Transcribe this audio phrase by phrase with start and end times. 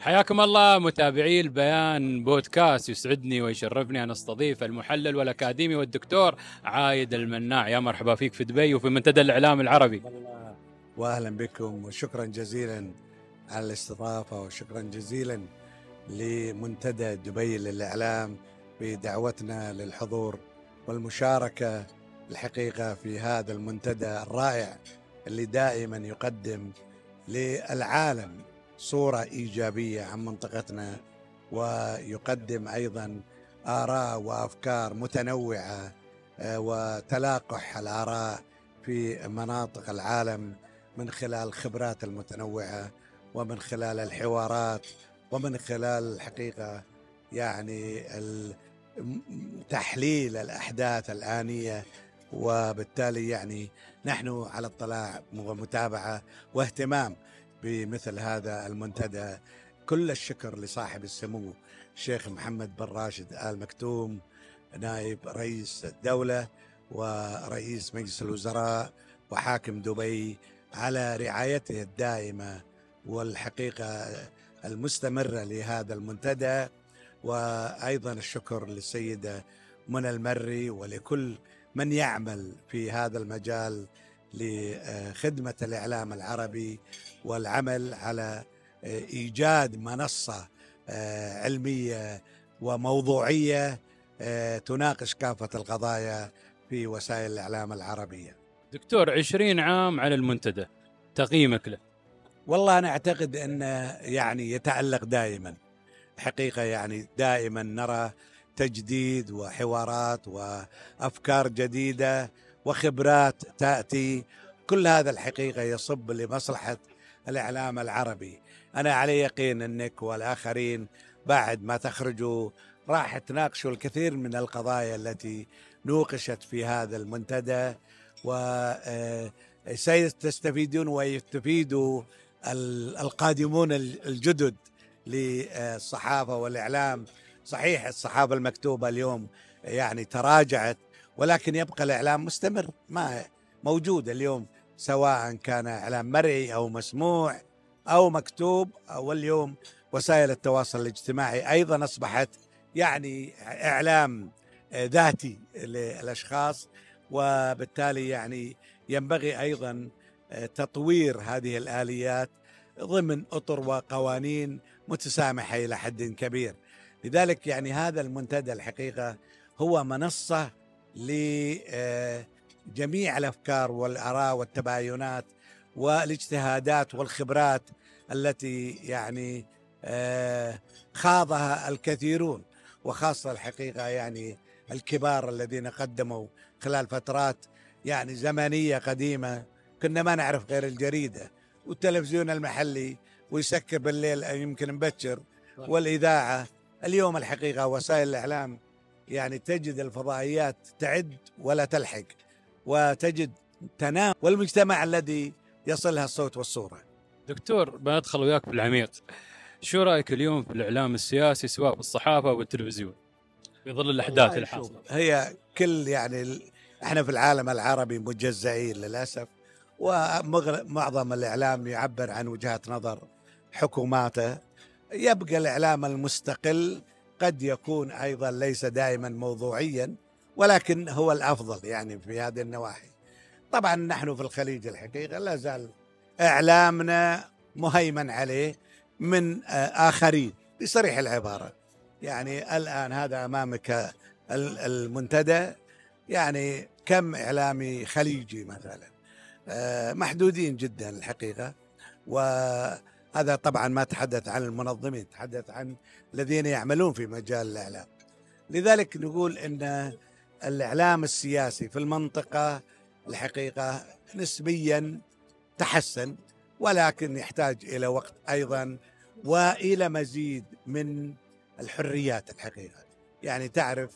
[0.00, 6.34] حياكم الله متابعي البيان بودكاست يسعدني ويشرفني أن أستضيف المحلل والأكاديمي والدكتور
[6.64, 7.68] عايد المناع.
[7.68, 10.02] يا مرحبا فيك في دبي وفي منتدى الإعلام العربي.
[10.96, 12.90] واهلا بكم وشكرا جزيلا
[13.50, 15.40] على الاستضافة وشكرا جزيلا
[16.08, 18.36] لمنتدى دبي للإعلام
[18.80, 20.38] بدعوتنا للحضور
[20.86, 21.86] والمشاركة
[22.30, 24.76] الحقيقة في هذا المنتدى الرائع
[25.26, 26.70] اللي دائما يقدم
[27.28, 28.49] للعالم.
[28.80, 30.96] صورة إيجابية عن منطقتنا
[31.52, 33.20] ويقدم أيضا
[33.66, 35.92] آراء وأفكار متنوعة
[36.38, 38.42] آه، وتلاقح الآراء
[38.82, 40.54] في مناطق العالم
[40.96, 42.90] من خلال الخبرات المتنوعة
[43.34, 44.86] ومن خلال الحوارات
[45.30, 46.82] ومن خلال الحقيقة
[47.32, 48.02] يعني
[49.70, 51.84] تحليل الأحداث الآنية.
[52.32, 53.70] وبالتالي يعني
[54.04, 56.22] نحن على اطلاع ومتابعة
[56.54, 57.16] واهتمام
[57.62, 59.38] بمثل هذا المنتدى.
[59.86, 61.52] كل الشكر لصاحب السمو
[61.96, 64.20] الشيخ محمد بن راشد آل مكتوم
[64.78, 66.48] نائب رئيس الدولة
[66.90, 68.92] ورئيس مجلس الوزراء
[69.30, 70.38] وحاكم دبي
[70.74, 72.60] على رعايته الدائمة
[73.06, 74.06] والحقيقة
[74.64, 76.66] المستمرة لهذا المنتدى.
[77.24, 79.44] وأيضا الشكر للسيدة
[79.88, 81.38] منى المري ولكل
[81.74, 83.86] من يعمل في هذا المجال
[84.34, 86.80] لخدمة الإعلام العربي
[87.24, 88.44] والعمل على
[88.84, 90.48] إيجاد منصة
[90.88, 92.22] آه، علمية
[92.60, 93.80] وموضوعية
[94.20, 96.32] آه، تناقش كافة القضايا
[96.70, 98.36] في وسائل الإعلام العربية.
[98.72, 100.66] دكتور عشرين عام على المنتدى
[101.14, 101.78] تقييمك له؟
[102.46, 105.54] والله أنا أعتقد أنه يعني يتألق دائما
[106.18, 108.12] حقيقة يعني دائما نرى
[108.56, 112.30] تجديد وحوارات وأفكار جديدة
[112.64, 114.24] وخبرات تأتي.
[114.66, 116.76] كل هذا الحقيقة يصب لمصلحة
[117.28, 118.40] الإعلام العربي.
[118.76, 120.86] أنا على يقين أنك والآخرين
[121.26, 122.50] بعد ما تخرجوا
[122.88, 125.46] راح تناقشوا الكثير من القضايا التي
[125.86, 127.74] نوقشت في هذا المنتدى
[129.66, 132.02] وسيستفيدون آه، ويستفيدوا
[133.00, 134.54] القادمون الجدد
[135.06, 137.04] للصحافة والإعلام.
[137.44, 139.26] صحيح الصحافة المكتوبة اليوم
[139.64, 140.78] يعني تراجعت
[141.20, 143.24] ولكن يبقى الإعلام مستمر ما
[143.64, 147.40] موجود اليوم سواء كان إعلام مرئي أو مسموع
[147.88, 149.54] أو مكتوب أو اليوم
[149.92, 152.28] وسائل التواصل الاجتماعي أيضا أصبحت
[152.74, 154.30] يعني إعلام
[154.74, 156.68] ذاتي للأشخاص
[157.10, 158.56] وبالتالي يعني
[158.88, 159.88] ينبغي أيضا
[160.54, 162.30] تطوير هذه الآليات
[162.80, 166.54] ضمن أطر وقوانين متسامحة إلى حد كبير.
[167.04, 169.16] لذلك يعني هذا المنتدى الحقيقة
[169.58, 170.59] هو منصة
[170.96, 172.24] لجميع
[173.18, 175.24] الأفكار والآراء والتباينات
[175.76, 177.62] والاجتهادات والخبرات
[178.12, 179.46] التي يعني
[179.84, 180.60] آه،
[180.94, 182.42] خاضها الكثيرون
[182.84, 184.38] وخاصة الحقيقة يعني
[184.70, 186.26] الكبار الذين قدموا
[186.60, 187.36] خلال فترات
[187.84, 189.44] يعني زمنية قديمة
[189.82, 191.30] كنا ما نعرف غير الجريدة
[191.66, 192.96] والتلفزيون المحلي
[193.30, 195.20] ويسكر بالليل يمكن مبكر
[195.58, 196.46] والإذاعة.
[196.84, 198.58] اليوم الحقيقة وسائل الإعلام
[199.10, 202.04] يعني تجد الفضائيات تعد ولا تلحق
[202.66, 203.30] وتجد
[203.78, 205.32] تنام والمجتمع الذي
[205.66, 206.82] يصلها الصوت والصورة.
[207.28, 208.90] دكتور بندخل وياك في العميق.
[209.60, 212.94] شو رأيك اليوم في الإعلام السياسي سواء في الصحافة والتلفزيون؟
[213.64, 214.80] في ظل الأحداث الحاصله.
[214.88, 216.40] هي كل يعني
[216.82, 219.28] إحنا في العالم العربي مجزئين للأسف
[219.78, 223.02] ومعظم الإعلام يعبر عن وجهات نظر
[223.52, 224.38] حكوماته
[224.92, 226.82] يبقى الإعلام المستقل
[227.20, 229.94] قد يكون أيضا ليس دائما موضوعيا
[230.36, 232.88] ولكن هو الأفضل يعني في هذه النواحي.
[233.52, 235.70] طبعا نحن في الخليج الحقيقة لا زال
[236.20, 237.24] إعلامنا
[237.56, 238.54] مهيمن عليه
[239.00, 240.32] من آخرين
[240.62, 241.52] بصريح العبارة.
[242.02, 243.92] يعني الآن هذا أمامك
[244.30, 245.52] المنتدى
[246.08, 248.90] يعني كم إعلامي خليجي مثلا
[249.48, 251.54] آه، محدودين جدا الحقيقة
[252.06, 252.20] و
[253.14, 255.76] هذا طبعا ما تحدث عن المنظمين تحدث عن
[256.14, 257.86] الذين يعملون في مجال الإعلام.
[258.50, 259.92] لذلك نقول أن
[260.44, 262.62] الإعلام السياسي في المنطقة
[263.08, 263.84] الحقيقة
[264.14, 265.00] نسبيا
[265.58, 266.16] تحسن
[266.60, 268.78] ولكن يحتاج إلى وقت أيضا
[269.24, 271.14] وإلى مزيد من
[271.60, 272.84] الحريات الحقيقة.
[273.22, 273.90] يعني تعرف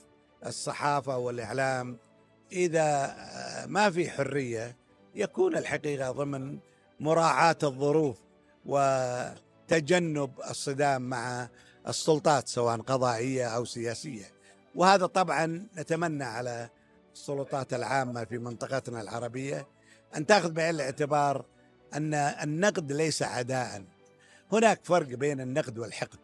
[0.46, 1.98] الصحافة والإعلام
[2.52, 3.16] إذا
[3.66, 4.76] ما في حرية
[5.14, 6.58] يكون الحقيقة ضمن
[7.00, 8.23] مراعاة الظروف
[8.66, 11.48] وتجنب الصدام مع
[11.88, 14.24] السلطات سواء قضائية أو سياسية.
[14.74, 16.68] وهذا طبعا نتمنى على
[17.12, 19.66] السلطات العامة في منطقتنا العربية
[20.16, 21.44] أن تأخذ بعين الاعتبار
[21.94, 23.84] أن النقد ليس عداء.
[24.52, 26.18] هناك فرق بين النقد والحقد.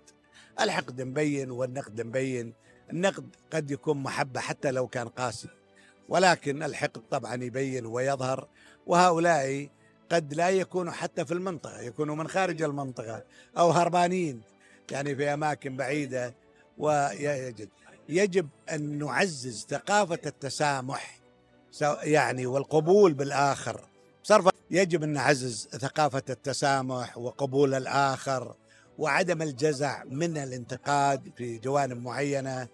[0.60, 2.54] الحقد مبين والنقد مبين.
[2.90, 5.48] النقد قد يكون محبة حتى لو كان قاسي.
[6.08, 8.48] ولكن الحقد طبعا يبين ويظهر.
[8.87, 9.69] وهؤلاء
[10.10, 13.24] قد لا يكونوا حتى في المنطقة يكونوا من خارج المنطقة
[13.58, 14.42] أو هربانين
[14.90, 16.34] يعني في أماكن بعيدة.
[16.78, 17.68] ويجب
[18.08, 21.20] يجب أن نعزز ثقافة التسامح
[22.02, 23.80] يعني والقبول بالآخر.
[24.22, 28.54] صرف يجب أن نعزز ثقافة التسامح وقبول الآخر
[28.98, 32.68] وعدم الجزع من الانتقاد في جوانب معينة.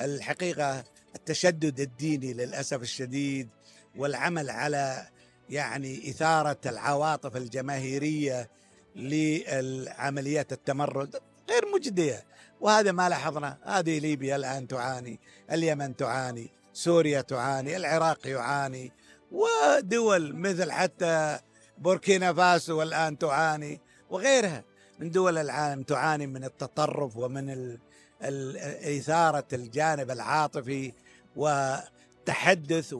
[0.00, 0.84] الحقيقة
[1.14, 3.48] التشدد الديني للأسف الشديد
[3.96, 5.08] والعمل على
[5.50, 8.50] يعني إثارة العواطف الجماهيرية
[8.96, 11.16] لعمليات التمرد
[11.50, 12.24] غير مجدية.
[12.60, 15.20] وهذا ما لاحظنا هذه ليبيا الآن تعاني
[15.52, 18.92] اليمن تعاني سوريا تعاني العراق يعاني
[19.32, 21.38] ودول مثل حتى
[21.78, 24.64] بوركينا فاسو الآن تعاني وغيرها
[24.98, 27.76] من دول العالم تعاني من التطرف ومن
[28.22, 30.92] إثارة الجانب العاطفي
[32.26, 32.94] وتحدث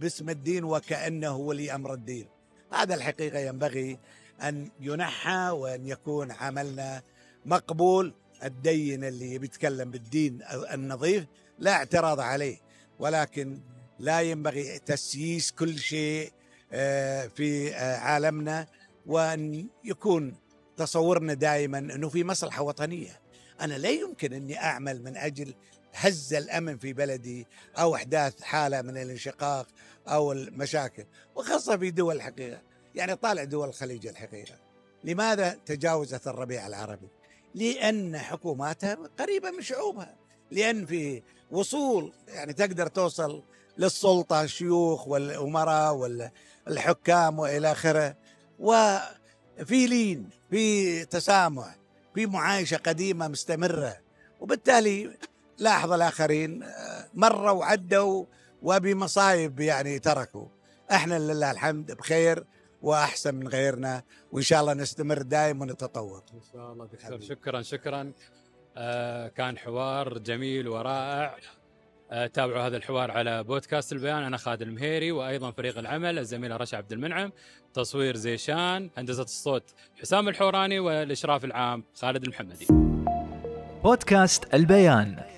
[0.00, 2.26] باسم الدين وكأنه ولي أمر الدين.
[2.72, 3.98] هذا الحقيقة ينبغي
[4.42, 7.02] أن ينحى وأن يكون عملنا
[7.46, 8.14] مقبول.
[8.44, 10.38] الدين اللي بيتكلم بالدين
[10.72, 11.24] النظيف
[11.58, 12.56] لا اعتراض عليه
[12.98, 13.60] ولكن
[13.98, 16.32] لا ينبغي تسييس كل شيء
[16.72, 18.66] آه، في آه، عالمنا
[19.06, 20.34] وأن يكون
[20.76, 23.20] تصورنا دائما أنه في مصلحة وطنية.
[23.60, 25.54] أنا لا يمكن أني أعمل من أجل
[26.00, 27.46] هز الأمن في بلدي
[27.78, 29.66] أو إحداث حالة من الانشقاق
[30.08, 31.04] أو المشاكل
[31.36, 32.62] وخاصة في دول الحقيقة.
[32.94, 34.54] يعني طالع دول الخليج الحقيقة.
[35.04, 37.08] لماذا تجاوزت الربيع العربي؟
[37.54, 40.16] لأن حكوماتها قريبة من شعوبها.
[40.50, 43.42] لأن في وصول يعني تقدر توصل
[43.78, 45.94] للسلطة الشيوخ والأمراء
[46.66, 48.16] والحكام وإلى آخره.
[48.58, 51.76] وفي لين في تسامح
[52.14, 53.96] في معايشة قديمة مستمرة.
[54.40, 55.18] وبالتالي
[55.58, 56.64] لاحظ الآخرين
[57.14, 58.24] مروا وعدوا
[58.62, 60.46] وبمصايب يعني تركوا.
[60.92, 62.44] إحنا لله الحمد بخير
[62.82, 64.02] وأحسن من غيرنا
[64.32, 66.22] وإن شاء الله نستمر دائما ونتطور.
[66.34, 67.20] إن شاء الله دكتور.
[67.20, 68.12] شكرا شكرا.
[68.76, 71.36] آه كان حوار جميل ورائع.
[72.10, 74.22] آه تابعوا هذا الحوار على بودكاست البيان.
[74.22, 77.32] أنا خالد المهيري وأيضا فريق العمل الزميله رشا عبد المنعم.
[77.74, 82.66] تصوير زيشان هندسة الصوت حسام الحوراني والإشراف العام خالد المحمدي.
[83.84, 85.37] بودكاست البيان.